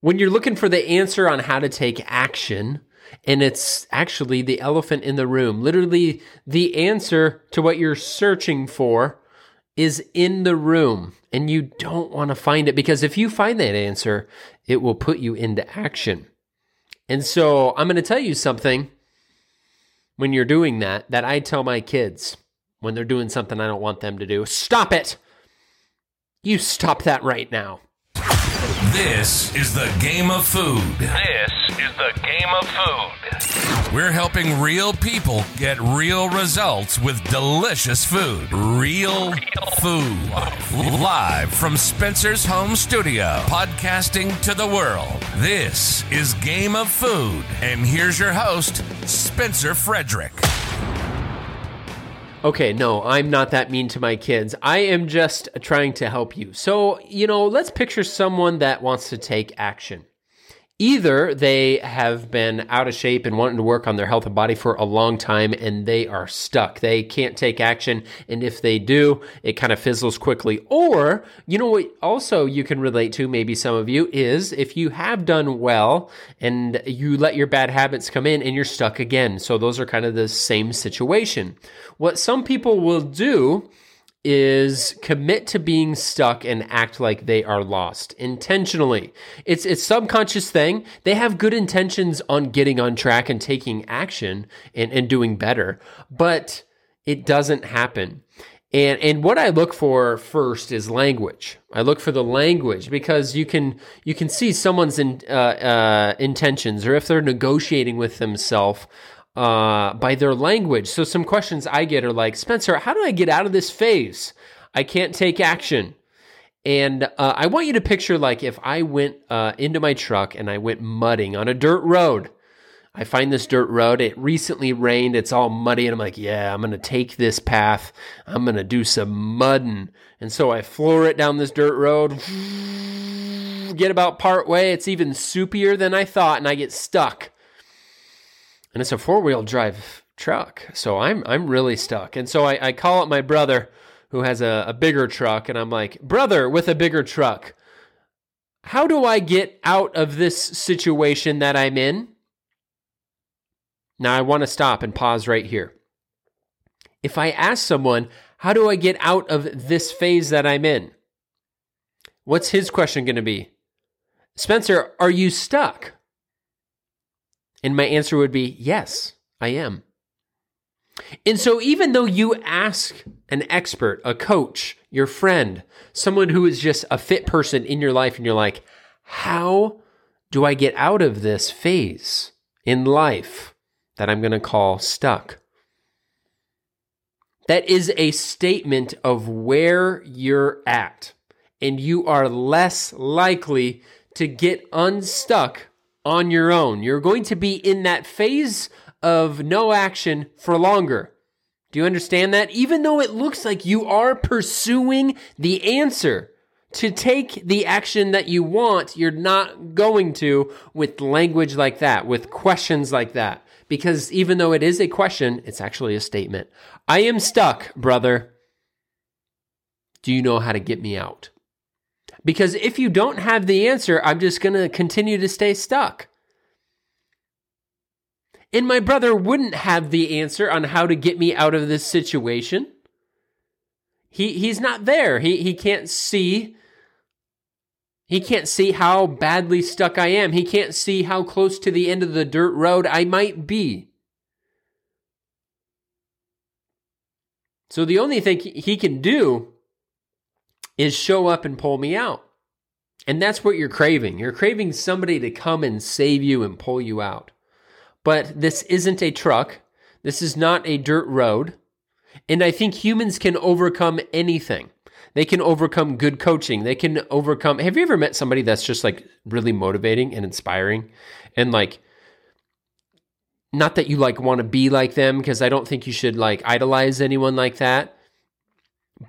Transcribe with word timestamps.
when 0.00 0.18
you're 0.18 0.30
looking 0.30 0.56
for 0.56 0.68
the 0.68 0.88
answer 0.88 1.28
on 1.28 1.40
how 1.40 1.58
to 1.58 1.68
take 1.68 2.02
action, 2.06 2.80
and 3.24 3.42
it's 3.42 3.86
actually 3.90 4.42
the 4.42 4.60
elephant 4.60 5.02
in 5.02 5.16
the 5.16 5.26
room. 5.26 5.62
Literally, 5.62 6.22
the 6.46 6.76
answer 6.76 7.42
to 7.50 7.62
what 7.62 7.78
you're 7.78 7.94
searching 7.94 8.66
for 8.66 9.20
is 9.76 10.04
in 10.14 10.44
the 10.44 10.56
room, 10.56 11.14
and 11.32 11.50
you 11.50 11.62
don't 11.78 12.10
want 12.10 12.28
to 12.28 12.34
find 12.34 12.68
it 12.68 12.74
because 12.74 13.02
if 13.02 13.16
you 13.16 13.30
find 13.30 13.60
that 13.60 13.74
answer, 13.74 14.28
it 14.66 14.82
will 14.82 14.94
put 14.94 15.18
you 15.18 15.34
into 15.34 15.78
action. 15.78 16.26
And 17.08 17.24
so, 17.24 17.74
I'm 17.76 17.88
going 17.88 17.96
to 17.96 18.02
tell 18.02 18.18
you 18.18 18.34
something 18.34 18.90
when 20.16 20.32
you're 20.32 20.44
doing 20.44 20.78
that 20.80 21.10
that 21.10 21.24
I 21.24 21.40
tell 21.40 21.64
my 21.64 21.80
kids 21.80 22.36
when 22.80 22.94
they're 22.94 23.04
doing 23.04 23.28
something 23.28 23.60
I 23.60 23.66
don't 23.66 23.80
want 23.80 24.00
them 24.00 24.18
to 24.18 24.26
do. 24.26 24.46
Stop 24.46 24.92
it! 24.92 25.16
You 26.42 26.58
stop 26.58 27.02
that 27.02 27.22
right 27.22 27.50
now. 27.50 27.80
This 28.88 29.54
is 29.54 29.74
the 29.74 29.94
game 30.00 30.30
of 30.30 30.46
food. 30.46 30.80
This 30.98 31.52
is 31.68 31.94
the 31.98 32.18
game 32.22 32.48
of 32.60 32.66
food. 32.66 33.94
We're 33.94 34.10
helping 34.10 34.58
real 34.58 34.94
people 34.94 35.44
get 35.58 35.78
real 35.78 36.30
results 36.30 36.98
with 36.98 37.22
delicious 37.24 38.06
food. 38.06 38.50
Real 38.50 39.34
food. 39.80 40.18
Live 40.98 41.52
from 41.52 41.76
Spencer's 41.76 42.46
home 42.46 42.74
studio, 42.74 43.42
podcasting 43.48 44.40
to 44.40 44.54
the 44.54 44.66
world. 44.66 45.20
This 45.36 46.10
is 46.10 46.32
Game 46.34 46.74
of 46.74 46.88
Food. 46.88 47.44
And 47.60 47.84
here's 47.84 48.18
your 48.18 48.32
host, 48.32 48.82
Spencer 49.06 49.74
Frederick. 49.74 50.32
Okay, 52.42 52.72
no, 52.72 53.02
I'm 53.02 53.28
not 53.28 53.50
that 53.50 53.70
mean 53.70 53.88
to 53.88 54.00
my 54.00 54.16
kids. 54.16 54.54
I 54.62 54.78
am 54.78 55.08
just 55.08 55.50
trying 55.60 55.92
to 55.94 56.08
help 56.08 56.38
you. 56.38 56.54
So, 56.54 56.98
you 57.00 57.26
know, 57.26 57.46
let's 57.46 57.70
picture 57.70 58.02
someone 58.02 58.60
that 58.60 58.82
wants 58.82 59.10
to 59.10 59.18
take 59.18 59.52
action. 59.58 60.06
Either 60.80 61.34
they 61.34 61.76
have 61.80 62.30
been 62.30 62.66
out 62.70 62.88
of 62.88 62.94
shape 62.94 63.26
and 63.26 63.36
wanting 63.36 63.58
to 63.58 63.62
work 63.62 63.86
on 63.86 63.96
their 63.96 64.06
health 64.06 64.24
and 64.24 64.34
body 64.34 64.54
for 64.54 64.72
a 64.76 64.84
long 64.84 65.18
time 65.18 65.52
and 65.52 65.84
they 65.84 66.06
are 66.06 66.26
stuck. 66.26 66.80
They 66.80 67.02
can't 67.02 67.36
take 67.36 67.60
action. 67.60 68.02
And 68.30 68.42
if 68.42 68.62
they 68.62 68.78
do, 68.78 69.20
it 69.42 69.52
kind 69.52 69.74
of 69.74 69.78
fizzles 69.78 70.16
quickly. 70.16 70.64
Or, 70.70 71.22
you 71.46 71.58
know 71.58 71.66
what 71.66 71.94
also 72.00 72.46
you 72.46 72.64
can 72.64 72.80
relate 72.80 73.12
to, 73.12 73.28
maybe 73.28 73.54
some 73.54 73.74
of 73.74 73.90
you, 73.90 74.08
is 74.10 74.54
if 74.54 74.74
you 74.74 74.88
have 74.88 75.26
done 75.26 75.60
well 75.60 76.10
and 76.40 76.80
you 76.86 77.18
let 77.18 77.36
your 77.36 77.46
bad 77.46 77.68
habits 77.68 78.08
come 78.08 78.26
in 78.26 78.42
and 78.42 78.54
you're 78.54 78.64
stuck 78.64 78.98
again. 78.98 79.38
So 79.38 79.58
those 79.58 79.78
are 79.78 79.84
kind 79.84 80.06
of 80.06 80.14
the 80.14 80.28
same 80.28 80.72
situation. 80.72 81.58
What 81.98 82.18
some 82.18 82.42
people 82.42 82.80
will 82.80 83.02
do 83.02 83.68
is 84.24 84.94
commit 85.00 85.46
to 85.46 85.58
being 85.58 85.94
stuck 85.94 86.44
and 86.44 86.66
act 86.70 87.00
like 87.00 87.24
they 87.24 87.42
are 87.42 87.64
lost 87.64 88.12
intentionally. 88.14 89.14
It's 89.46 89.64
it's 89.64 89.82
subconscious 89.82 90.50
thing. 90.50 90.84
They 91.04 91.14
have 91.14 91.38
good 91.38 91.54
intentions 91.54 92.20
on 92.28 92.50
getting 92.50 92.78
on 92.78 92.96
track 92.96 93.30
and 93.30 93.40
taking 93.40 93.88
action 93.88 94.46
and, 94.74 94.92
and 94.92 95.08
doing 95.08 95.36
better, 95.36 95.80
but 96.10 96.64
it 97.06 97.24
doesn't 97.24 97.64
happen. 97.64 98.22
And 98.72 99.00
and 99.00 99.24
what 99.24 99.38
I 99.38 99.48
look 99.48 99.72
for 99.72 100.18
first 100.18 100.70
is 100.70 100.90
language. 100.90 101.58
I 101.72 101.80
look 101.80 101.98
for 101.98 102.12
the 102.12 102.22
language 102.22 102.90
because 102.90 103.34
you 103.34 103.46
can 103.46 103.80
you 104.04 104.14
can 104.14 104.28
see 104.28 104.52
someone's 104.52 104.98
in, 104.98 105.22
uh, 105.28 105.32
uh, 105.32 106.14
intentions 106.18 106.86
or 106.86 106.94
if 106.94 107.06
they're 107.08 107.22
negotiating 107.22 107.96
with 107.96 108.18
themselves 108.18 108.86
uh, 109.36 109.94
by 109.94 110.14
their 110.14 110.34
language. 110.34 110.88
So 110.88 111.04
some 111.04 111.24
questions 111.24 111.66
I 111.66 111.84
get 111.84 112.04
are 112.04 112.12
like, 112.12 112.36
Spencer, 112.36 112.78
how 112.78 112.94
do 112.94 113.02
I 113.02 113.10
get 113.12 113.28
out 113.28 113.46
of 113.46 113.52
this 113.52 113.70
phase? 113.70 114.32
I 114.74 114.82
can't 114.82 115.14
take 115.14 115.40
action. 115.40 115.94
And 116.64 117.04
uh, 117.04 117.34
I 117.36 117.46
want 117.46 117.66
you 117.66 117.72
to 117.74 117.80
picture 117.80 118.18
like 118.18 118.42
if 118.42 118.58
I 118.62 118.82
went 118.82 119.16
uh, 119.30 119.52
into 119.56 119.80
my 119.80 119.94
truck 119.94 120.34
and 120.34 120.50
I 120.50 120.58
went 120.58 120.80
mudding 120.80 121.36
on 121.36 121.48
a 121.48 121.54
dirt 121.54 121.82
road. 121.82 122.30
I 122.92 123.04
find 123.04 123.32
this 123.32 123.46
dirt 123.46 123.70
road. 123.70 124.00
It 124.00 124.18
recently 124.18 124.72
rained. 124.72 125.14
It's 125.14 125.32
all 125.32 125.48
muddy. 125.48 125.86
And 125.86 125.92
I'm 125.92 125.98
like, 125.98 126.18
yeah, 126.18 126.52
I'm 126.52 126.60
going 126.60 126.72
to 126.72 126.78
take 126.78 127.16
this 127.16 127.38
path. 127.38 127.92
I'm 128.26 128.44
going 128.44 128.56
to 128.56 128.64
do 128.64 128.82
some 128.82 129.10
mudding. 129.10 129.90
And 130.20 130.32
so 130.32 130.50
I 130.50 130.62
floor 130.62 131.06
it 131.06 131.16
down 131.16 131.36
this 131.36 131.52
dirt 131.52 131.76
road. 131.76 132.20
Get 133.76 133.92
about 133.92 134.18
part 134.18 134.48
way. 134.48 134.72
It's 134.72 134.88
even 134.88 135.10
soupier 135.10 135.78
than 135.78 135.94
I 135.94 136.04
thought. 136.04 136.38
And 136.38 136.48
I 136.48 136.56
get 136.56 136.72
stuck 136.72 137.30
and 138.72 138.80
it's 138.80 138.92
a 138.92 138.98
four 138.98 139.20
wheel 139.20 139.42
drive 139.42 140.04
truck. 140.16 140.68
So 140.74 140.98
I'm 140.98 141.22
I'm 141.26 141.46
really 141.46 141.76
stuck. 141.76 142.16
And 142.16 142.28
so 142.28 142.44
I, 142.44 142.68
I 142.68 142.72
call 142.72 143.02
up 143.02 143.08
my 143.08 143.20
brother 143.20 143.70
who 144.10 144.22
has 144.22 144.40
a, 144.40 144.64
a 144.66 144.72
bigger 144.72 145.06
truck, 145.06 145.48
and 145.48 145.56
I'm 145.56 145.70
like, 145.70 146.00
brother 146.00 146.48
with 146.48 146.68
a 146.68 146.74
bigger 146.74 147.02
truck, 147.02 147.54
how 148.64 148.86
do 148.86 149.04
I 149.04 149.18
get 149.20 149.60
out 149.64 149.94
of 149.96 150.16
this 150.16 150.42
situation 150.42 151.38
that 151.38 151.56
I'm 151.56 151.78
in? 151.78 152.08
Now 153.98 154.16
I 154.16 154.22
want 154.22 154.42
to 154.42 154.46
stop 154.46 154.82
and 154.82 154.94
pause 154.94 155.28
right 155.28 155.46
here. 155.46 155.74
If 157.02 157.16
I 157.16 157.30
ask 157.30 157.64
someone, 157.64 158.08
how 158.38 158.52
do 158.52 158.68
I 158.68 158.76
get 158.76 158.96
out 159.00 159.30
of 159.30 159.68
this 159.68 159.92
phase 159.92 160.30
that 160.30 160.46
I'm 160.46 160.64
in? 160.64 160.90
What's 162.24 162.50
his 162.50 162.70
question 162.70 163.04
going 163.04 163.16
to 163.16 163.22
be? 163.22 163.50
Spencer, 164.36 164.92
are 164.98 165.10
you 165.10 165.30
stuck? 165.30 165.92
And 167.62 167.76
my 167.76 167.84
answer 167.84 168.16
would 168.16 168.32
be 168.32 168.56
yes, 168.58 169.14
I 169.40 169.48
am. 169.48 169.82
And 171.24 171.38
so, 171.38 171.60
even 171.60 171.92
though 171.92 172.04
you 172.04 172.34
ask 172.42 172.94
an 173.28 173.44
expert, 173.50 174.00
a 174.04 174.14
coach, 174.14 174.76
your 174.90 175.06
friend, 175.06 175.62
someone 175.92 176.30
who 176.30 176.44
is 176.46 176.60
just 176.60 176.84
a 176.90 176.98
fit 176.98 177.26
person 177.26 177.64
in 177.64 177.80
your 177.80 177.92
life, 177.92 178.16
and 178.16 178.26
you're 178.26 178.34
like, 178.34 178.62
how 179.02 179.80
do 180.30 180.44
I 180.44 180.54
get 180.54 180.74
out 180.76 181.02
of 181.02 181.22
this 181.22 181.50
phase 181.50 182.32
in 182.64 182.84
life 182.84 183.54
that 183.96 184.10
I'm 184.10 184.20
going 184.20 184.32
to 184.32 184.40
call 184.40 184.78
stuck? 184.78 185.38
That 187.48 187.68
is 187.68 187.92
a 187.96 188.12
statement 188.12 188.94
of 189.02 189.28
where 189.28 190.02
you're 190.04 190.60
at, 190.66 191.12
and 191.60 191.80
you 191.80 192.06
are 192.06 192.28
less 192.28 192.92
likely 192.92 193.82
to 194.14 194.28
get 194.28 194.68
unstuck 194.72 195.66
on 196.04 196.30
your 196.30 196.50
own. 196.50 196.82
You're 196.82 197.00
going 197.00 197.22
to 197.24 197.36
be 197.36 197.54
in 197.54 197.82
that 197.84 198.06
phase 198.06 198.68
of 199.02 199.42
no 199.42 199.72
action 199.72 200.26
for 200.36 200.56
longer. 200.58 201.12
Do 201.72 201.78
you 201.78 201.84
understand 201.84 202.34
that? 202.34 202.50
Even 202.50 202.82
though 202.82 203.00
it 203.00 203.10
looks 203.10 203.44
like 203.44 203.64
you 203.64 203.86
are 203.86 204.14
pursuing 204.14 205.16
the 205.38 205.78
answer 205.78 206.30
to 206.72 206.90
take 206.90 207.46
the 207.46 207.66
action 207.66 208.12
that 208.12 208.28
you 208.28 208.42
want, 208.42 208.96
you're 208.96 209.10
not 209.10 209.74
going 209.74 210.12
to 210.14 210.52
with 210.74 211.00
language 211.00 211.56
like 211.56 211.78
that, 211.78 212.06
with 212.06 212.30
questions 212.30 212.92
like 212.92 213.12
that. 213.12 213.44
Because 213.68 214.12
even 214.12 214.38
though 214.38 214.52
it 214.52 214.62
is 214.62 214.80
a 214.80 214.88
question, 214.88 215.42
it's 215.44 215.60
actually 215.60 215.94
a 215.94 216.00
statement. 216.00 216.48
I 216.88 217.00
am 217.00 217.20
stuck, 217.20 217.74
brother. 217.74 218.34
Do 220.02 220.12
you 220.12 220.22
know 220.22 220.40
how 220.40 220.52
to 220.52 220.58
get 220.58 220.80
me 220.80 220.96
out? 220.96 221.30
Because 222.24 222.54
if 222.54 222.78
you 222.78 222.88
don't 222.88 223.18
have 223.18 223.46
the 223.46 223.66
answer, 223.66 224.00
I'm 224.04 224.20
just 224.20 224.40
going 224.40 224.52
to 224.54 224.68
continue 224.68 225.18
to 225.18 225.28
stay 225.28 225.54
stuck. 225.54 226.08
And 228.52 228.66
my 228.66 228.80
brother 228.80 229.14
wouldn't 229.14 229.54
have 229.54 229.90
the 229.90 230.20
answer 230.20 230.50
on 230.50 230.64
how 230.64 230.86
to 230.86 230.96
get 230.96 231.18
me 231.18 231.34
out 231.34 231.54
of 231.54 231.68
this 231.68 231.86
situation. 231.86 232.66
He 234.10 234.38
he's 234.38 234.60
not 234.60 234.86
there. 234.86 235.20
He 235.20 235.36
he 235.36 235.54
can't 235.54 235.88
see 235.88 236.56
he 238.06 238.20
can't 238.20 238.48
see 238.48 238.72
how 238.72 239.06
badly 239.06 239.62
stuck 239.62 239.96
I 239.96 240.08
am. 240.08 240.32
He 240.32 240.42
can't 240.42 240.74
see 240.74 241.04
how 241.04 241.22
close 241.22 241.60
to 241.60 241.70
the 241.70 241.88
end 241.88 242.02
of 242.02 242.12
the 242.12 242.24
dirt 242.24 242.50
road 242.50 242.88
I 242.88 243.04
might 243.04 243.46
be. 243.46 243.90
So 247.70 247.84
the 247.84 248.00
only 248.00 248.18
thing 248.18 248.40
he 248.40 248.76
can 248.76 249.00
do 249.00 249.52
is 250.80 250.96
show 250.96 251.26
up 251.26 251.44
and 251.44 251.58
pull 251.58 251.76
me 251.76 251.94
out. 251.94 252.24
And 253.06 253.20
that's 253.20 253.44
what 253.44 253.56
you're 253.56 253.68
craving. 253.68 254.18
You're 254.18 254.32
craving 254.32 254.72
somebody 254.72 255.20
to 255.20 255.30
come 255.30 255.62
and 255.62 255.82
save 255.82 256.22
you 256.22 256.42
and 256.42 256.58
pull 256.58 256.80
you 256.80 257.02
out. 257.02 257.30
But 258.02 258.40
this 258.40 258.62
isn't 258.62 259.02
a 259.02 259.10
truck. 259.10 259.60
This 260.02 260.22
is 260.22 260.38
not 260.38 260.66
a 260.66 260.78
dirt 260.78 261.06
road. 261.06 261.52
And 262.30 262.42
I 262.42 262.50
think 262.50 262.74
humans 262.74 263.18
can 263.18 263.36
overcome 263.36 264.00
anything. 264.12 264.70
They 265.12 265.26
can 265.26 265.42
overcome 265.42 265.98
good 265.98 266.18
coaching. 266.18 266.64
They 266.64 266.74
can 266.74 267.00
overcome. 267.10 267.58
Have 267.58 267.76
you 267.76 267.82
ever 267.82 267.98
met 267.98 268.16
somebody 268.16 268.40
that's 268.40 268.64
just 268.64 268.82
like 268.82 269.06
really 269.26 269.52
motivating 269.52 270.14
and 270.14 270.24
inspiring? 270.24 270.90
And 271.36 271.52
like, 271.52 271.80
not 273.52 273.74
that 273.74 273.90
you 273.90 273.98
like 273.98 274.18
want 274.18 274.38
to 274.38 274.44
be 274.44 274.70
like 274.70 274.94
them, 274.94 275.18
because 275.18 275.42
I 275.42 275.50
don't 275.50 275.68
think 275.68 275.86
you 275.86 275.92
should 275.92 276.16
like 276.16 276.40
idolize 276.46 277.02
anyone 277.02 277.36
like 277.36 277.56
that 277.56 277.96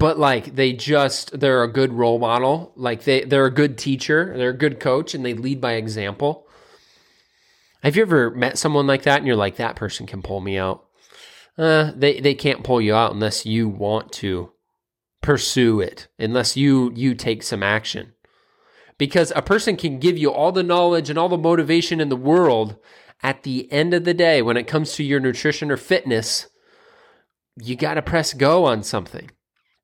but 0.02 0.20
like 0.20 0.56
they 0.56 0.74
just 0.74 1.40
they're 1.40 1.64
a 1.64 1.72
good 1.72 1.94
role 1.94 2.20
model 2.20 2.74
like 2.76 3.04
they 3.04 3.24
they're 3.24 3.46
a 3.46 3.54
good 3.54 3.78
teacher 3.78 4.34
they're 4.36 4.50
a 4.50 4.58
good 4.58 4.80
coach 4.80 5.14
and 5.14 5.24
they 5.24 5.34
lead 5.34 5.62
by 5.62 5.74
example 5.74 6.48
have 7.84 7.96
you 7.96 8.02
ever 8.02 8.32
met 8.32 8.58
someone 8.58 8.88
like 8.88 9.04
that 9.04 9.20
and 9.20 9.28
you're 9.28 9.36
like 9.36 9.56
that 9.56 9.76
person 9.76 10.06
can 10.06 10.22
pull 10.22 10.42
me 10.42 10.58
out 10.58 10.86
uh, 11.58 11.92
they 11.96 12.20
they 12.20 12.34
can't 12.34 12.64
pull 12.64 12.82
you 12.82 12.94
out 12.94 13.14
unless 13.14 13.46
you 13.46 13.70
want 13.70 14.12
to 14.12 14.52
pursue 15.22 15.80
it 15.80 16.08
unless 16.18 16.58
you 16.58 16.92
you 16.96 17.14
take 17.14 17.44
some 17.44 17.62
action 17.62 18.14
because 19.02 19.34
a 19.36 19.42
person 19.42 19.78
can 19.78 19.98
give 19.98 20.16
you 20.16 20.32
all 20.32 20.52
the 20.52 20.62
knowledge 20.62 21.10
and 21.10 21.18
all 21.18 21.28
the 21.28 21.36
motivation 21.36 22.00
in 22.00 22.10
the 22.10 22.16
world. 22.16 22.76
At 23.24 23.42
the 23.42 23.68
end 23.72 23.96
of 23.96 24.04
the 24.04 24.14
day, 24.14 24.44
when 24.44 24.58
it 24.58 24.68
comes 24.68 24.94
to 24.94 25.04
your 25.04 25.20
nutrition 25.20 25.72
or 25.72 25.78
fitness, 25.78 26.46
you 27.56 27.76
got 27.76 27.96
to 27.96 28.04
press 28.04 28.32
go 28.32 28.66
on 28.66 28.84
something. 28.84 29.32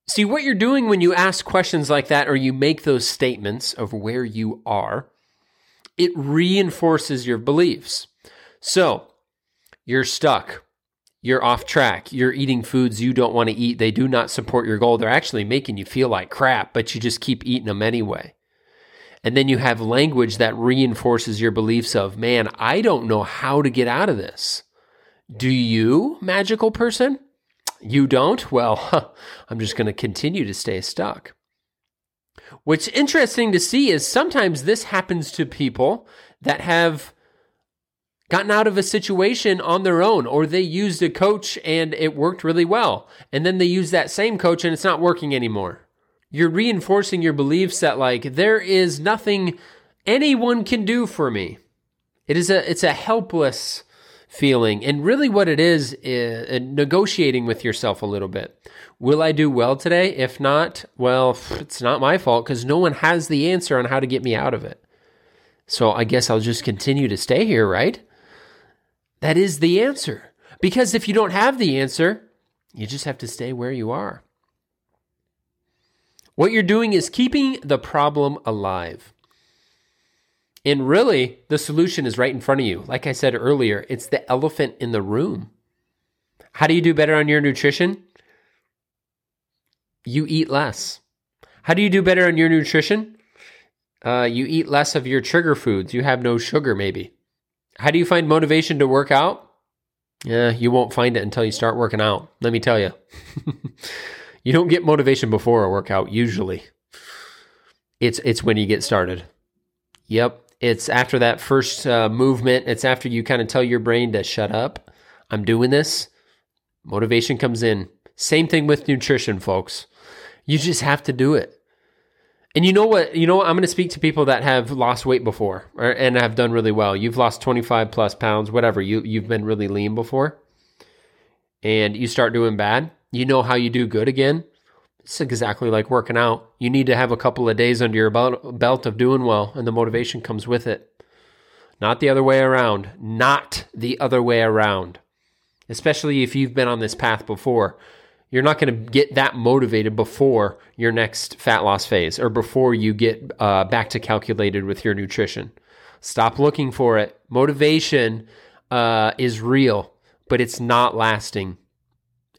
See, 0.10 0.24
what 0.24 0.44
you're 0.44 0.56
doing 0.56 0.88
when 0.88 1.02
you 1.02 1.14
ask 1.14 1.44
questions 1.44 1.90
like 1.90 2.08
that 2.08 2.30
or 2.30 2.36
you 2.36 2.54
make 2.54 2.84
those 2.84 3.08
statements 3.08 3.74
of 3.74 3.92
where 3.92 4.24
you 4.24 4.62
are, 4.66 5.08
it 5.98 6.12
reinforces 6.16 7.28
your 7.28 7.38
beliefs. 7.38 8.08
So, 8.62 9.08
you're 9.86 10.06
stuck. 10.06 10.64
You're 11.22 11.44
off 11.44 11.66
track. 11.66 12.14
You're 12.14 12.32
eating 12.32 12.64
foods 12.64 13.02
you 13.02 13.12
don't 13.12 13.34
want 13.34 13.50
to 13.50 13.56
eat. 13.56 13.80
They 13.80 13.92
do 13.92 14.08
not 14.08 14.32
support 14.32 14.66
your 14.66 14.78
goal. 14.78 14.98
They're 14.98 15.10
actually 15.10 15.44
making 15.44 15.76
you 15.76 15.84
feel 15.84 16.08
like 16.08 16.30
crap, 16.30 16.74
but 16.74 16.96
you 16.96 17.02
just 17.02 17.20
keep 17.20 17.46
eating 17.46 17.66
them 17.66 17.82
anyway. 17.82 18.34
And 19.24 19.36
then 19.36 19.50
you 19.50 19.58
have 19.58 19.82
language 19.82 20.38
that 20.38 20.56
reinforces 20.56 21.42
your 21.42 21.52
beliefs 21.52 21.96
of, 21.96 22.18
man, 22.18 22.48
I 22.56 22.80
don't 22.80 23.08
know 23.08 23.24
how 23.24 23.62
to 23.62 23.70
get 23.70 23.90
out 23.90 24.08
of 24.08 24.16
this. 24.18 24.64
Do 25.36 25.50
you, 25.50 26.18
magical 26.22 26.72
person? 26.72 27.20
You 27.82 28.08
don't? 28.08 28.52
Well, 28.52 29.14
I'm 29.50 29.60
just 29.60 29.76
going 29.76 29.88
to 29.88 29.94
continue 29.94 30.46
to 30.46 30.54
stay 30.54 30.82
stuck. 30.82 31.34
What's 32.64 32.88
interesting 32.90 33.52
to 33.52 33.60
see 33.60 33.90
is 33.92 34.08
sometimes 34.08 34.64
this 34.64 34.84
happens 34.84 35.32
to 35.34 35.46
people 35.46 36.08
that 36.42 36.62
have 36.62 37.14
gotten 38.30 38.52
out 38.52 38.68
of 38.68 38.78
a 38.78 38.84
situation 38.84 39.62
on 39.62 39.84
their 39.84 40.04
own, 40.04 40.26
or 40.26 40.46
they 40.46 40.62
used 40.62 41.02
a 41.02 41.10
coach 41.10 41.58
and 41.64 41.94
it 41.94 42.16
worked 42.16 42.44
really 42.44 42.66
well. 42.66 43.08
And 43.32 43.46
then 43.46 43.58
they 43.58 43.66
use 43.66 43.92
that 43.92 44.12
same 44.12 44.38
coach 44.38 44.64
and 44.64 44.74
it's 44.74 44.84
not 44.84 45.02
working 45.02 45.34
anymore. 45.34 45.88
You're 46.30 46.50
reinforcing 46.50 47.22
your 47.22 47.34
beliefs 47.34 47.80
that, 47.80 47.98
like, 47.98 48.36
there 48.36 48.60
is 48.60 49.00
nothing 49.00 49.58
anyone 50.06 50.66
can 50.66 50.84
do 50.84 51.06
for 51.06 51.32
me. 51.32 51.58
It 52.28 52.36
is 52.36 52.50
a, 52.50 52.70
it's 52.70 52.84
a 52.84 52.92
helpless 52.92 53.84
feeling. 54.28 54.84
And 54.84 55.04
really, 55.04 55.30
what 55.30 55.48
it 55.48 55.60
is, 55.60 55.94
is 56.02 56.50
uh, 56.50 56.60
negotiating 56.64 57.46
with 57.46 57.64
yourself 57.64 58.02
a 58.02 58.06
little 58.06 58.28
bit. 58.28 58.70
Will 59.00 59.22
I 59.22 59.32
do 59.32 59.50
well 59.50 59.76
today? 59.76 60.16
If 60.16 60.40
not, 60.40 60.86
well, 60.98 61.38
it's 61.52 61.82
not 61.82 62.02
my 62.02 62.18
fault 62.18 62.46
because 62.46 62.66
no 62.66 62.78
one 62.78 62.94
has 62.94 63.28
the 63.28 63.52
answer 63.52 63.78
on 63.78 63.86
how 63.86 64.00
to 64.00 64.08
get 64.08 64.24
me 64.24 64.36
out 64.36 64.54
of 64.54 64.64
it. 64.64 64.84
So 65.66 65.92
I 65.92 66.04
guess 66.04 66.30
I'll 66.30 66.40
just 66.40 66.64
continue 66.64 67.08
to 67.08 67.18
stay 67.18 67.46
here, 67.46 67.68
right? 67.68 68.00
That 69.20 69.38
is 69.38 69.60
the 69.60 69.82
answer. 69.82 70.34
Because 70.62 70.94
if 70.94 71.08
you 71.08 71.14
don't 71.14 71.32
have 71.32 71.58
the 71.58 71.80
answer, 71.80 72.30
you 72.74 72.88
just 72.88 73.06
have 73.06 73.18
to 73.20 73.28
stay 73.28 73.54
where 73.54 73.72
you 73.72 73.92
are. 73.92 74.24
What 76.36 76.52
you're 76.52 76.64
doing 76.64 76.94
is 76.94 77.10
keeping 77.10 77.60
the 77.64 77.80
problem 77.80 78.38
alive. 78.46 79.14
And 80.68 80.86
really, 80.86 81.40
the 81.48 81.58
solution 81.58 82.06
is 82.06 82.18
right 82.18 82.34
in 82.34 82.42
front 82.42 82.60
of 82.60 82.68
you. 82.68 82.84
Like 82.88 83.08
I 83.08 83.14
said 83.14 83.34
earlier, 83.34 83.86
it's 83.88 84.08
the 84.08 84.30
elephant 84.30 84.76
in 84.82 84.92
the 84.92 85.02
room. 85.02 85.50
How 86.52 86.68
do 86.68 86.74
you 86.74 86.82
do 86.82 86.94
better 86.94 87.16
on 87.16 87.30
your 87.30 87.40
nutrition? 87.40 88.04
You 90.06 90.26
eat 90.28 90.50
less. 90.50 91.00
How 91.64 91.74
do 91.74 91.82
you 91.82 91.90
do 91.90 92.02
better 92.02 92.28
on 92.28 92.36
your 92.36 92.50
nutrition? 92.50 93.16
Uh, 94.04 94.28
you 94.30 94.46
eat 94.46 94.68
less 94.68 94.94
of 94.94 95.08
your 95.08 95.22
trigger 95.22 95.56
foods. 95.56 95.94
You 95.94 96.04
have 96.04 96.22
no 96.22 96.38
sugar, 96.38 96.76
maybe. 96.76 97.14
How 97.80 97.90
do 97.90 97.98
you 97.98 98.06
find 98.06 98.28
motivation 98.28 98.78
to 98.80 98.88
work 98.90 99.10
out? 99.10 99.50
Yeah, 100.26 100.50
you 100.50 100.70
won't 100.70 100.94
find 100.94 101.16
it 101.16 101.24
until 101.24 101.46
you 101.46 101.54
start 101.54 101.78
working 101.78 102.02
out. 102.02 102.30
Let 102.42 102.52
me 102.52 102.60
tell 102.60 102.78
you. 102.78 102.92
you 104.44 104.52
don't 104.52 104.68
get 104.68 104.84
motivation 104.84 105.30
before 105.30 105.64
a 105.64 105.70
workout 105.70 106.12
usually. 106.12 106.64
It's 108.02 108.20
it's 108.26 108.44
when 108.44 108.58
you 108.58 108.66
get 108.66 108.84
started. 108.84 109.24
Yep, 110.08 110.47
it's 110.60 110.90
after 110.90 111.20
that 111.20 111.40
first 111.40 111.86
uh, 111.86 112.10
movement. 112.10 112.68
It's 112.68 112.86
after 112.86 113.08
you 113.08 113.24
kind 113.24 113.42
of 113.42 113.48
tell 113.48 113.64
your 113.64 113.80
brain 113.80 114.12
to 114.14 114.24
shut 114.24 114.52
up. 114.52 114.92
I'm 115.30 115.46
doing 115.46 115.70
this. 115.70 116.08
Motivation 116.84 117.38
comes 117.38 117.64
in. 117.64 117.90
Same 118.16 118.48
thing 118.48 118.66
with 118.66 118.88
nutrition, 118.88 119.40
folks. 119.40 119.88
You 120.46 120.58
just 120.58 120.82
have 120.82 121.04
to 121.04 121.14
do 121.14 121.36
it. 121.36 121.54
And 122.56 122.66
you 122.66 122.74
know 122.74 122.88
what? 122.88 123.16
You 123.16 123.28
know 123.28 123.36
what? 123.36 123.46
I'm 123.48 123.56
going 123.56 123.62
to 123.62 123.68
speak 123.68 123.92
to 123.92 124.00
people 124.00 124.26
that 124.26 124.42
have 124.42 124.72
lost 124.72 125.06
weight 125.06 125.24
before 125.24 125.70
or, 125.76 125.92
and 125.92 126.16
have 126.16 126.34
done 126.34 126.52
really 126.52 126.72
well. 126.72 126.96
You've 126.96 127.18
lost 127.18 127.42
25 127.42 127.92
plus 127.92 128.16
pounds, 128.16 128.50
whatever. 128.50 128.82
You 128.82 129.02
you've 129.02 129.28
been 129.28 129.46
really 129.46 129.68
lean 129.68 129.94
before, 129.94 130.40
and 131.62 131.96
you 131.96 132.08
start 132.08 132.34
doing 132.34 132.58
bad. 132.58 132.90
You 133.12 133.26
know 133.26 133.44
how 133.44 133.56
you 133.56 133.70
do 133.70 133.86
good 133.86 134.08
again. 134.08 134.44
It's 135.08 135.22
exactly 135.22 135.70
like 135.70 135.90
working 135.90 136.18
out. 136.18 136.52
You 136.60 136.70
need 136.70 136.86
to 136.88 136.96
have 136.98 137.14
a 137.14 137.18
couple 137.18 137.48
of 137.48 137.56
days 137.56 137.82
under 137.82 137.96
your 137.96 138.10
belt 138.10 138.86
of 138.86 138.98
doing 138.98 139.24
well, 139.24 139.54
and 139.56 139.66
the 139.66 139.72
motivation 139.72 140.20
comes 140.20 140.50
with 140.50 140.68
it. 140.68 141.02
Not 141.80 142.02
the 142.02 142.10
other 142.10 142.22
way 142.22 142.42
around. 142.42 142.90
Not 143.00 143.68
the 143.74 143.98
other 144.02 144.22
way 144.22 144.42
around. 144.42 145.00
Especially 145.70 146.24
if 146.24 146.36
you've 146.36 146.54
been 146.54 146.68
on 146.68 146.82
this 146.82 146.94
path 146.94 147.26
before. 147.26 147.78
You're 148.32 148.44
not 148.44 148.60
going 148.60 148.84
to 148.84 148.92
get 148.92 149.16
that 149.16 149.38
motivated 149.38 149.96
before 149.96 150.58
your 150.76 150.92
next 150.92 151.40
fat 151.40 151.64
loss 151.64 151.86
phase 151.86 152.20
or 152.20 152.28
before 152.28 152.74
you 152.74 152.94
get 152.94 153.32
uh, 153.40 153.64
back 153.64 153.90
to 153.92 154.02
calculated 154.02 154.66
with 154.66 154.84
your 154.84 154.94
nutrition. 154.94 155.54
Stop 156.02 156.38
looking 156.38 156.70
for 156.70 156.98
it. 156.98 157.18
Motivation 157.30 158.28
uh, 158.70 159.14
is 159.18 159.40
real, 159.40 159.94
but 160.28 160.42
it's 160.42 160.60
not 160.60 160.98
lasting. 160.98 161.58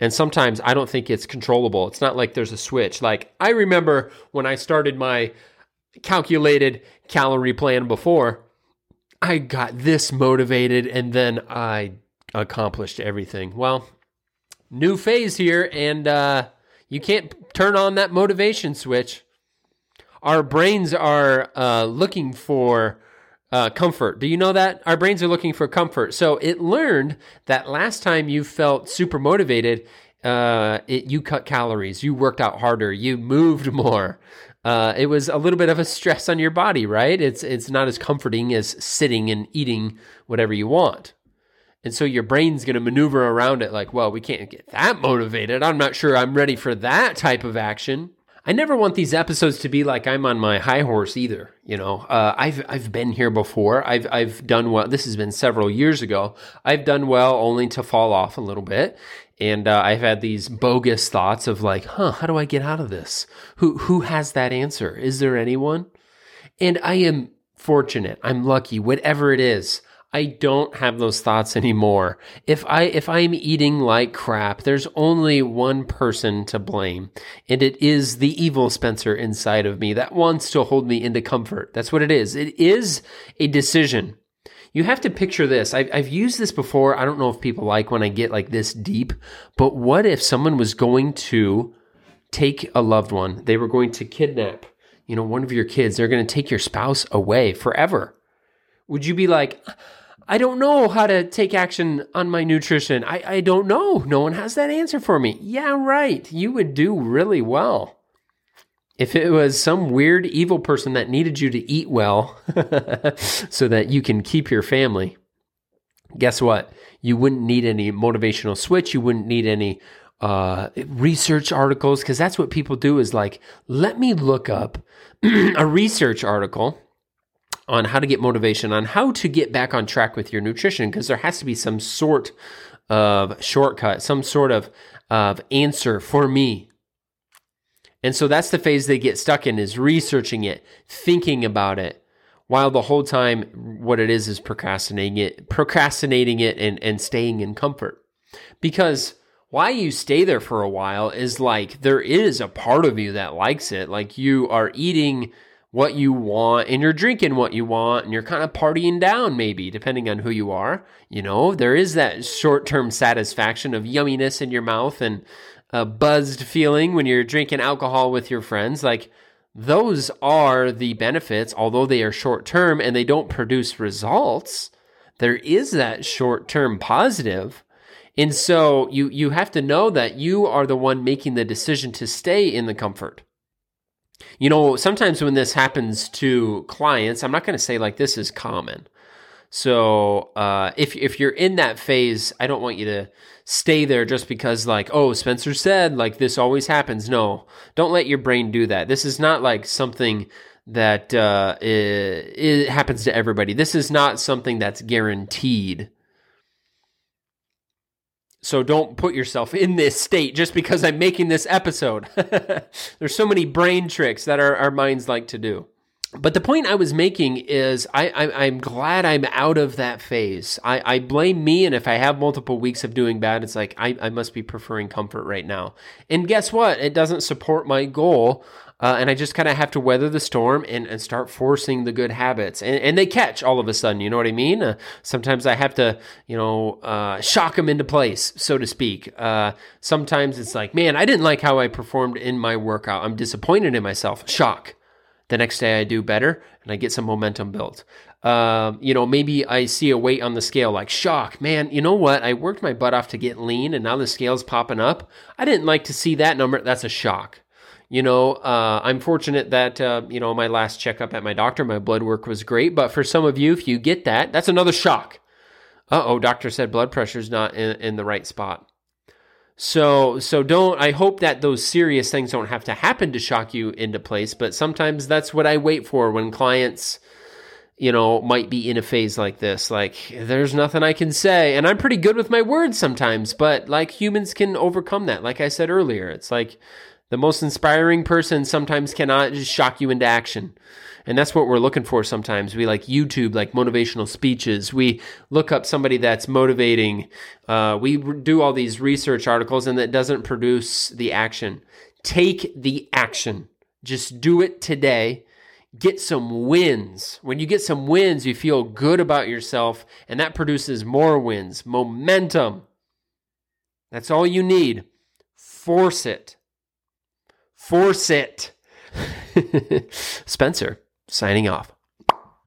And 0.00 0.12
sometimes 0.12 0.60
I 0.62 0.74
don't 0.74 0.88
think 0.88 1.10
it's 1.10 1.26
controllable. 1.26 1.88
It's 1.88 2.00
not 2.00 2.16
like 2.16 2.34
there's 2.34 2.52
a 2.52 2.56
switch. 2.56 3.02
Like 3.02 3.32
I 3.40 3.50
remember 3.50 4.10
when 4.30 4.46
I 4.46 4.54
started 4.54 4.96
my 4.96 5.32
calculated 6.02 6.82
calorie 7.08 7.52
plan 7.52 7.88
before, 7.88 8.44
I 9.20 9.38
got 9.38 9.78
this 9.78 10.12
motivated 10.12 10.86
and 10.86 11.12
then 11.12 11.40
I 11.48 11.92
accomplished 12.34 13.00
everything. 13.00 13.56
Well, 13.56 13.88
new 14.70 14.96
phase 14.96 15.36
here, 15.36 15.68
and 15.72 16.06
uh, 16.06 16.48
you 16.88 17.00
can't 17.00 17.34
turn 17.54 17.76
on 17.76 17.94
that 17.96 18.12
motivation 18.12 18.74
switch. 18.74 19.24
Our 20.22 20.42
brains 20.42 20.92
are 20.94 21.50
uh, 21.56 21.84
looking 21.84 22.32
for 22.32 23.00
uh, 23.50 23.70
comfort. 23.70 24.18
Do 24.18 24.26
you 24.26 24.36
know 24.36 24.52
that? 24.52 24.82
Our 24.86 24.96
brains 24.96 25.22
are 25.22 25.28
looking 25.28 25.52
for 25.52 25.68
comfort. 25.68 26.14
So 26.14 26.36
it 26.38 26.60
learned 26.60 27.16
that 27.46 27.68
last 27.68 28.02
time 28.02 28.28
you 28.28 28.44
felt 28.44 28.88
super 28.88 29.18
motivated, 29.18 29.86
uh, 30.24 30.80
it, 30.86 31.04
you 31.04 31.22
cut 31.22 31.46
calories, 31.46 32.02
you 32.02 32.14
worked 32.14 32.40
out 32.40 32.60
harder, 32.60 32.92
you 32.92 33.16
moved 33.16 33.72
more. 33.72 34.18
Uh, 34.64 34.92
it 34.96 35.06
was 35.06 35.28
a 35.28 35.36
little 35.36 35.58
bit 35.58 35.68
of 35.68 35.78
a 35.78 35.84
stress 35.84 36.28
on 36.28 36.38
your 36.38 36.50
body, 36.50 36.84
right? 36.84 37.20
It's 37.20 37.42
it's 37.42 37.70
not 37.70 37.88
as 37.88 37.96
comforting 37.96 38.52
as 38.52 38.76
sitting 38.84 39.30
and 39.30 39.46
eating 39.52 39.98
whatever 40.26 40.52
you 40.52 40.66
want. 40.66 41.14
And 41.84 41.94
so 41.94 42.04
your 42.04 42.24
brain's 42.24 42.64
going 42.64 42.74
to 42.74 42.80
maneuver 42.80 43.28
around 43.28 43.62
it 43.62 43.72
like, 43.72 43.94
well, 43.94 44.10
we 44.10 44.20
can't 44.20 44.50
get 44.50 44.66
that 44.72 45.00
motivated. 45.00 45.62
I'm 45.62 45.78
not 45.78 45.94
sure 45.94 46.16
I'm 46.16 46.34
ready 46.34 46.56
for 46.56 46.74
that 46.74 47.16
type 47.16 47.44
of 47.44 47.56
action. 47.56 48.10
I 48.44 48.52
never 48.52 48.76
want 48.76 48.94
these 48.94 49.14
episodes 49.14 49.58
to 49.60 49.68
be 49.68 49.84
like 49.84 50.06
I'm 50.06 50.24
on 50.24 50.38
my 50.38 50.58
high 50.58 50.82
horse 50.82 51.16
either. 51.16 51.54
You 51.64 51.76
know, 51.76 52.00
uh, 52.08 52.34
I've 52.36 52.64
I've 52.68 52.92
been 52.92 53.12
here 53.12 53.30
before. 53.30 53.86
I've 53.86 54.06
I've 54.10 54.46
done 54.46 54.70
well. 54.72 54.88
This 54.88 55.04
has 55.04 55.16
been 55.16 55.32
several 55.32 55.68
years 55.68 56.02
ago. 56.02 56.34
I've 56.64 56.84
done 56.84 57.06
well 57.06 57.34
only 57.34 57.68
to 57.68 57.82
fall 57.82 58.12
off 58.12 58.38
a 58.38 58.42
little 58.42 58.62
bit, 58.62 58.98
and 59.40 59.68
uh, 59.68 59.82
I've 59.84 60.00
had 60.00 60.20
these 60.20 60.48
bogus 60.48 61.08
thoughts 61.08 61.46
of 61.46 61.62
like, 61.62 61.84
huh, 61.84 62.12
how 62.12 62.26
do 62.26 62.36
I 62.36 62.44
get 62.44 62.62
out 62.62 62.80
of 62.80 62.90
this? 62.90 63.26
Who 63.56 63.78
who 63.78 64.00
has 64.00 64.32
that 64.32 64.52
answer? 64.52 64.94
Is 64.96 65.18
there 65.18 65.36
anyone? 65.36 65.86
And 66.60 66.78
I 66.82 66.94
am 66.94 67.30
fortunate. 67.54 68.18
I'm 68.22 68.44
lucky. 68.44 68.78
Whatever 68.78 69.32
it 69.32 69.40
is, 69.40 69.82
I 70.12 70.24
don't 70.24 70.74
have 70.76 70.98
those 70.98 71.20
thoughts 71.20 71.54
anymore. 71.54 72.18
If 72.46 72.64
I 72.66 72.84
if 72.84 73.10
I'm 73.10 73.34
eating 73.34 73.80
like 73.80 74.14
crap, 74.14 74.62
there's 74.62 74.86
only 74.94 75.42
one 75.42 75.84
person 75.84 76.46
to 76.46 76.58
blame, 76.58 77.10
and 77.48 77.62
it 77.62 77.80
is 77.82 78.16
the 78.16 78.42
evil 78.42 78.70
Spencer 78.70 79.14
inside 79.14 79.66
of 79.66 79.80
me 79.80 79.92
that 79.92 80.14
wants 80.14 80.50
to 80.52 80.64
hold 80.64 80.86
me 80.86 81.02
into 81.02 81.20
comfort. 81.20 81.74
That's 81.74 81.92
what 81.92 82.00
it 82.00 82.10
is. 82.10 82.36
It 82.36 82.58
is 82.58 83.02
a 83.38 83.48
decision. 83.48 84.16
You 84.72 84.84
have 84.84 85.00
to 85.02 85.10
picture 85.10 85.46
this. 85.46 85.74
I've, 85.74 85.90
I've 85.92 86.08
used 86.08 86.38
this 86.38 86.52
before. 86.52 86.96
I 86.96 87.04
don't 87.04 87.18
know 87.18 87.30
if 87.30 87.40
people 87.40 87.64
like 87.64 87.90
when 87.90 88.02
I 88.02 88.08
get 88.08 88.30
like 88.30 88.50
this 88.50 88.72
deep, 88.72 89.12
but 89.56 89.76
what 89.76 90.06
if 90.06 90.22
someone 90.22 90.56
was 90.56 90.74
going 90.74 91.14
to 91.14 91.74
take 92.30 92.70
a 92.74 92.82
loved 92.82 93.12
one? 93.12 93.44
They 93.44 93.56
were 93.56 93.68
going 93.68 93.92
to 93.92 94.04
kidnap, 94.04 94.66
you 95.06 95.16
know, 95.16 95.22
one 95.22 95.42
of 95.42 95.52
your 95.52 95.64
kids. 95.64 95.96
They're 95.96 96.08
going 96.08 96.26
to 96.26 96.34
take 96.34 96.50
your 96.50 96.58
spouse 96.58 97.06
away 97.10 97.54
forever. 97.54 98.17
Would 98.88 99.06
you 99.06 99.14
be 99.14 99.26
like, 99.26 99.64
I 100.26 100.36
don't 100.36 100.58
know 100.58 100.88
how 100.88 101.06
to 101.06 101.24
take 101.24 101.54
action 101.54 102.06
on 102.14 102.28
my 102.28 102.44
nutrition. 102.44 103.02
I, 103.04 103.22
I 103.26 103.40
don't 103.40 103.66
know. 103.66 103.98
No 104.06 104.20
one 104.20 104.34
has 104.34 104.54
that 104.56 104.70
answer 104.70 105.00
for 105.00 105.18
me. 105.18 105.38
Yeah, 105.40 105.70
right. 105.70 106.30
You 106.30 106.52
would 106.52 106.74
do 106.74 106.98
really 106.98 107.40
well. 107.40 107.96
If 108.98 109.14
it 109.14 109.30
was 109.30 109.62
some 109.62 109.90
weird 109.90 110.26
evil 110.26 110.58
person 110.58 110.92
that 110.94 111.08
needed 111.08 111.40
you 111.40 111.50
to 111.50 111.70
eat 111.70 111.88
well 111.88 112.36
so 113.16 113.68
that 113.68 113.88
you 113.90 114.02
can 114.02 114.22
keep 114.22 114.50
your 114.50 114.62
family, 114.62 115.16
guess 116.18 116.42
what? 116.42 116.72
You 117.00 117.16
wouldn't 117.16 117.42
need 117.42 117.64
any 117.64 117.92
motivational 117.92 118.56
switch. 118.56 118.92
You 118.92 119.00
wouldn't 119.00 119.26
need 119.26 119.46
any 119.46 119.80
uh, 120.20 120.70
research 120.88 121.52
articles 121.52 122.00
because 122.00 122.18
that's 122.18 122.38
what 122.38 122.50
people 122.50 122.76
do 122.76 122.98
is 122.98 123.14
like, 123.14 123.40
let 123.66 123.98
me 123.98 124.14
look 124.14 124.48
up 124.48 124.78
a 125.22 125.64
research 125.64 126.24
article 126.24 126.78
on 127.68 127.84
how 127.84 128.00
to 128.00 128.06
get 128.06 128.20
motivation, 128.20 128.72
on 128.72 128.86
how 128.86 129.12
to 129.12 129.28
get 129.28 129.52
back 129.52 129.74
on 129.74 129.86
track 129.86 130.16
with 130.16 130.32
your 130.32 130.40
nutrition, 130.42 130.90
because 130.90 131.06
there 131.06 131.18
has 131.18 131.38
to 131.38 131.44
be 131.44 131.54
some 131.54 131.78
sort 131.78 132.32
of 132.88 133.42
shortcut, 133.42 134.02
some 134.02 134.22
sort 134.22 134.50
of, 134.50 134.70
of 135.10 135.40
answer 135.50 136.00
for 136.00 136.26
me. 136.26 136.70
And 138.02 138.14
so 138.14 138.28
that's 138.28 138.50
the 138.50 138.58
phase 138.58 138.86
they 138.86 138.98
get 138.98 139.18
stuck 139.18 139.46
in 139.46 139.58
is 139.58 139.78
researching 139.78 140.44
it, 140.44 140.64
thinking 140.88 141.44
about 141.44 141.78
it, 141.78 142.02
while 142.46 142.70
the 142.70 142.82
whole 142.82 143.02
time 143.02 143.42
what 143.80 144.00
it 144.00 144.08
is 144.08 144.28
is 144.28 144.40
procrastinating 144.40 145.18
it, 145.18 145.50
procrastinating 145.50 146.40
it 146.40 146.56
and, 146.58 146.82
and 146.82 147.00
staying 147.00 147.40
in 147.40 147.54
comfort. 147.54 148.02
Because 148.60 149.14
why 149.50 149.70
you 149.70 149.90
stay 149.90 150.24
there 150.24 150.40
for 150.40 150.62
a 150.62 150.68
while 150.68 151.10
is 151.10 151.40
like 151.40 151.82
there 151.82 152.00
is 152.00 152.40
a 152.40 152.48
part 152.48 152.84
of 152.84 152.98
you 152.98 153.12
that 153.12 153.34
likes 153.34 153.72
it. 153.72 153.88
Like 153.88 154.16
you 154.16 154.48
are 154.48 154.70
eating 154.74 155.32
what 155.70 155.94
you 155.94 156.12
want 156.12 156.68
and 156.68 156.80
you're 156.80 156.92
drinking 156.92 157.36
what 157.36 157.52
you 157.52 157.64
want 157.64 158.04
and 158.04 158.12
you're 158.12 158.22
kind 158.22 158.42
of 158.42 158.52
partying 158.52 158.98
down 158.98 159.36
maybe 159.36 159.70
depending 159.70 160.08
on 160.08 160.20
who 160.20 160.30
you 160.30 160.50
are 160.50 160.84
you 161.10 161.22
know? 161.22 161.54
There 161.54 161.74
is 161.74 161.94
that 161.94 162.24
short-term 162.24 162.90
satisfaction 162.90 163.74
of 163.74 163.84
yumminess 163.84 164.42
in 164.42 164.50
your 164.50 164.62
mouth 164.62 165.00
and 165.00 165.24
a 165.70 165.84
buzzed 165.84 166.42
feeling 166.42 166.94
when 166.94 167.06
you're 167.06 167.24
drinking 167.24 167.60
alcohol 167.60 168.10
with 168.10 168.30
your 168.30 168.40
friends 168.40 168.82
like 168.82 169.10
those 169.54 170.10
are 170.22 170.72
the 170.72 170.94
benefits 170.94 171.52
although 171.56 171.86
they 171.86 172.02
are 172.02 172.12
short-term 172.12 172.80
and 172.80 172.96
they 172.96 173.04
don't 173.04 173.28
produce 173.28 173.78
results 173.78 174.70
there 175.18 175.36
is 175.36 175.72
that 175.72 176.04
short-term 176.04 176.78
positive. 176.78 177.64
And 178.16 178.34
so 178.34 178.88
you 178.90 179.08
you 179.10 179.30
have 179.30 179.50
to 179.52 179.62
know 179.62 179.90
that 179.90 180.16
you 180.16 180.46
are 180.46 180.66
the 180.66 180.76
one 180.76 181.04
making 181.04 181.34
the 181.34 181.44
decision 181.44 181.92
to 181.92 182.06
stay 182.06 182.48
in 182.48 182.66
the 182.66 182.74
comfort 182.74 183.22
you 184.38 184.50
know, 184.50 184.76
sometimes 184.76 185.22
when 185.22 185.34
this 185.34 185.52
happens 185.52 186.08
to 186.10 186.64
clients, 186.68 187.22
I'm 187.22 187.32
not 187.32 187.44
going 187.44 187.54
to 187.54 187.62
say 187.62 187.78
like 187.78 187.96
this 187.96 188.18
is 188.18 188.30
common. 188.30 188.86
So 189.50 190.30
uh, 190.36 190.72
if 190.76 190.94
if 190.94 191.18
you're 191.18 191.30
in 191.30 191.56
that 191.56 191.78
phase, 191.78 192.32
I 192.38 192.46
don't 192.46 192.60
want 192.62 192.76
you 192.76 192.84
to 192.86 193.10
stay 193.44 193.86
there 193.86 194.04
just 194.04 194.28
because 194.28 194.66
like 194.66 194.90
oh 194.92 195.14
Spencer 195.14 195.54
said 195.54 195.96
like 195.96 196.18
this 196.18 196.36
always 196.36 196.66
happens. 196.66 197.08
No, 197.08 197.46
don't 197.74 197.92
let 197.92 198.06
your 198.06 198.18
brain 198.18 198.50
do 198.50 198.66
that. 198.66 198.88
This 198.88 199.04
is 199.04 199.18
not 199.18 199.42
like 199.42 199.64
something 199.64 200.26
that 200.66 201.14
uh, 201.14 201.56
it, 201.62 202.34
it 202.36 202.68
happens 202.68 203.04
to 203.04 203.14
everybody. 203.14 203.54
This 203.54 203.74
is 203.74 203.90
not 203.90 204.20
something 204.20 204.58
that's 204.58 204.82
guaranteed. 204.82 205.88
So 208.40 208.62
don't 208.62 208.96
put 208.96 209.14
yourself 209.14 209.52
in 209.52 209.76
this 209.76 210.00
state 210.00 210.34
just 210.34 210.54
because 210.54 210.84
I'm 210.84 210.98
making 210.98 211.28
this 211.28 211.46
episode. 211.50 212.08
There's 212.98 213.16
so 213.16 213.26
many 213.26 213.44
brain 213.44 213.88
tricks 213.88 214.24
that 214.26 214.38
our, 214.38 214.54
our 214.54 214.70
minds 214.70 215.08
like 215.08 215.26
to 215.28 215.38
do. 215.38 215.66
But 216.14 216.32
the 216.32 216.40
point 216.40 216.66
I 216.66 216.74
was 216.74 216.94
making 216.94 217.36
is 217.36 217.86
I, 217.92 218.08
am 218.46 218.58
glad 218.58 219.04
I'm 219.04 219.26
out 219.26 219.58
of 219.58 219.76
that 219.76 220.00
phase. 220.00 220.58
I, 220.64 220.94
I 220.94 220.98
blame 221.00 221.44
me, 221.44 221.66
and 221.66 221.74
if 221.74 221.86
I 221.86 221.94
have 221.94 222.18
multiple 222.18 222.58
weeks 222.58 222.82
of 222.82 222.94
doing 222.94 223.20
bad, 223.20 223.44
it's 223.44 223.54
like 223.54 223.74
I, 223.76 223.96
I 224.00 224.08
must 224.08 224.32
be 224.32 224.42
preferring 224.42 224.88
comfort 224.88 225.24
right 225.24 225.46
now. 225.46 225.74
And 226.08 226.26
guess 226.26 226.52
what? 226.52 226.78
It 226.78 226.94
doesn't 226.94 227.20
support 227.22 227.66
my 227.66 227.84
goal 227.84 228.44
uh, 228.80 228.96
and 228.98 229.10
I 229.10 229.14
just 229.14 229.34
kind 229.34 229.48
of 229.48 229.56
have 229.56 229.72
to 229.72 229.80
weather 229.80 230.08
the 230.08 230.20
storm 230.20 230.64
and, 230.68 230.86
and 230.86 231.00
start 231.00 231.28
forcing 231.28 231.82
the 231.82 231.90
good 231.90 232.12
habits. 232.12 232.62
And, 232.62 232.80
and 232.80 232.96
they 232.96 233.06
catch 233.06 233.42
all 233.42 233.58
of 233.58 233.66
a 233.66 233.74
sudden, 233.74 234.00
you 234.00 234.08
know 234.08 234.16
what 234.16 234.28
I 234.28 234.32
mean? 234.32 234.62
Uh, 234.62 234.76
sometimes 235.02 235.46
I 235.46 235.56
have 235.56 235.74
to, 235.74 235.98
you 236.28 236.36
know, 236.36 236.74
uh, 236.82 237.20
shock 237.20 237.56
them 237.56 237.68
into 237.68 237.82
place, 237.82 238.32
so 238.36 238.56
to 238.56 238.66
speak. 238.68 239.12
Uh, 239.18 239.52
sometimes 239.80 240.38
it's 240.38 240.54
like, 240.54 240.74
man, 240.74 240.94
I 240.94 241.04
didn't 241.06 241.24
like 241.24 241.40
how 241.40 241.58
I 241.58 241.66
performed 241.66 242.16
in 242.18 242.38
my 242.38 242.56
workout. 242.56 243.04
I'm 243.04 243.16
disappointed 243.16 243.74
in 243.74 243.82
myself. 243.82 244.28
Shock. 244.30 244.74
The 245.28 245.38
next 245.38 245.58
day 245.58 245.80
I 245.80 245.84
do 245.84 246.02
better 246.02 246.42
and 246.62 246.72
I 246.72 246.76
get 246.76 246.92
some 246.92 247.04
momentum 247.04 247.52
built. 247.52 247.84
Um, 248.22 248.78
you 248.80 248.94
know, 248.94 249.06
maybe 249.06 249.46
I 249.46 249.66
see 249.66 249.90
a 249.90 249.98
weight 249.98 250.22
on 250.22 250.34
the 250.34 250.40
scale 250.40 250.72
like 250.72 250.88
shock, 250.88 251.40
man, 251.40 251.70
you 251.70 251.80
know 251.80 251.94
what? 251.94 252.22
I 252.22 252.32
worked 252.32 252.62
my 252.62 252.72
butt 252.72 252.94
off 252.94 253.08
to 253.08 253.18
get 253.18 253.38
lean 253.38 253.74
and 253.74 253.84
now 253.84 253.96
the 253.96 254.06
scale's 254.06 254.42
popping 254.42 254.80
up. 254.80 255.08
I 255.36 255.44
didn't 255.44 255.66
like 255.66 255.84
to 255.84 255.94
see 255.94 256.14
that 256.16 256.36
number. 256.36 256.60
That's 256.60 256.84
a 256.84 256.88
shock. 256.88 257.40
You 257.90 258.02
know, 258.02 258.34
uh, 258.34 258.80
I'm 258.84 259.00
fortunate 259.00 259.50
that, 259.50 259.80
uh, 259.80 260.02
you 260.10 260.20
know, 260.20 260.34
my 260.34 260.46
last 260.46 260.78
checkup 260.78 261.14
at 261.14 261.22
my 261.22 261.32
doctor, 261.32 261.64
my 261.64 261.78
blood 261.78 262.02
work 262.02 262.26
was 262.26 262.42
great. 262.42 262.74
But 262.74 262.92
for 262.92 263.02
some 263.02 263.24
of 263.24 263.38
you, 263.38 263.52
if 263.52 263.66
you 263.66 263.78
get 263.78 264.04
that, 264.04 264.32
that's 264.32 264.48
another 264.48 264.72
shock. 264.72 265.20
Uh 265.90 266.02
oh, 266.04 266.18
doctor 266.18 266.50
said 266.50 266.70
blood 266.70 266.92
pressure's 266.92 267.30
not 267.30 267.54
in, 267.54 267.80
in 267.80 267.96
the 267.96 268.04
right 268.04 268.26
spot. 268.26 268.67
So, 269.60 270.20
so 270.20 270.44
don't, 270.44 270.80
I 270.80 270.92
hope 270.92 271.18
that 271.20 271.40
those 271.40 271.66
serious 271.66 272.10
things 272.10 272.30
don't 272.30 272.46
have 272.46 272.64
to 272.64 272.74
happen 272.74 273.12
to 273.12 273.18
shock 273.18 273.52
you 273.52 273.70
into 273.70 273.98
place. 273.98 274.32
But 274.32 274.54
sometimes 274.54 275.08
that's 275.08 275.34
what 275.34 275.46
I 275.46 275.56
wait 275.56 275.86
for 275.86 276.12
when 276.12 276.30
clients, 276.30 277.00
you 277.76 277.90
know, 277.90 278.22
might 278.22 278.48
be 278.48 278.70
in 278.70 278.76
a 278.76 278.82
phase 278.82 279.18
like 279.18 279.38
this. 279.38 279.68
Like, 279.68 279.96
there's 280.14 280.54
nothing 280.54 280.84
I 280.84 280.92
can 280.92 281.10
say. 281.10 281.56
And 281.56 281.66
I'm 281.66 281.76
pretty 281.76 281.96
good 281.96 282.16
with 282.16 282.30
my 282.30 282.40
words 282.40 282.78
sometimes, 282.78 283.34
but 283.34 283.68
like 283.68 283.90
humans 283.90 284.32
can 284.32 284.56
overcome 284.56 285.06
that. 285.06 285.24
Like 285.24 285.40
I 285.40 285.48
said 285.48 285.70
earlier, 285.70 286.08
it's 286.08 286.30
like, 286.30 286.58
the 287.10 287.16
most 287.16 287.42
inspiring 287.42 288.04
person 288.04 288.44
sometimes 288.44 288.92
cannot 288.92 289.32
just 289.32 289.50
shock 289.50 289.80
you 289.80 289.88
into 289.88 290.04
action. 290.04 290.52
And 291.08 291.16
that's 291.16 291.34
what 291.34 291.48
we're 291.48 291.58
looking 291.58 291.84
for 291.84 292.04
sometimes. 292.04 292.54
We 292.54 292.66
like 292.66 292.84
YouTube, 292.84 293.34
like 293.34 293.52
motivational 293.52 294.06
speeches. 294.06 294.74
We 294.74 295.00
look 295.30 295.50
up 295.50 295.64
somebody 295.64 295.96
that's 295.96 296.28
motivating. 296.28 297.08
Uh, 297.48 297.78
we 297.80 297.96
do 297.96 298.42
all 298.42 298.52
these 298.52 298.78
research 298.78 299.26
articles 299.26 299.66
and 299.66 299.78
that 299.78 299.90
doesn't 299.90 300.24
produce 300.24 300.90
the 300.90 301.10
action. 301.10 301.62
Take 302.02 302.52
the 302.54 302.90
action. 302.92 303.48
Just 303.82 304.20
do 304.20 304.42
it 304.42 304.60
today. 304.60 305.24
Get 305.78 305.98
some 305.98 306.46
wins. 306.46 307.20
When 307.22 307.38
you 307.38 307.46
get 307.46 307.62
some 307.62 307.86
wins, 307.86 308.26
you 308.26 308.34
feel 308.34 308.62
good 308.62 309.00
about 309.00 309.28
yourself, 309.28 309.86
and 310.08 310.20
that 310.20 310.34
produces 310.34 310.84
more 310.84 311.18
wins, 311.18 311.64
momentum. 311.64 312.64
That's 313.90 314.10
all 314.10 314.26
you 314.26 314.42
need. 314.42 314.84
Force 315.36 316.04
it. 316.04 316.36
Force 317.54 318.10
it. 318.10 318.52
Spencer, 320.26 320.80
signing 321.08 321.48
off. 321.48 321.72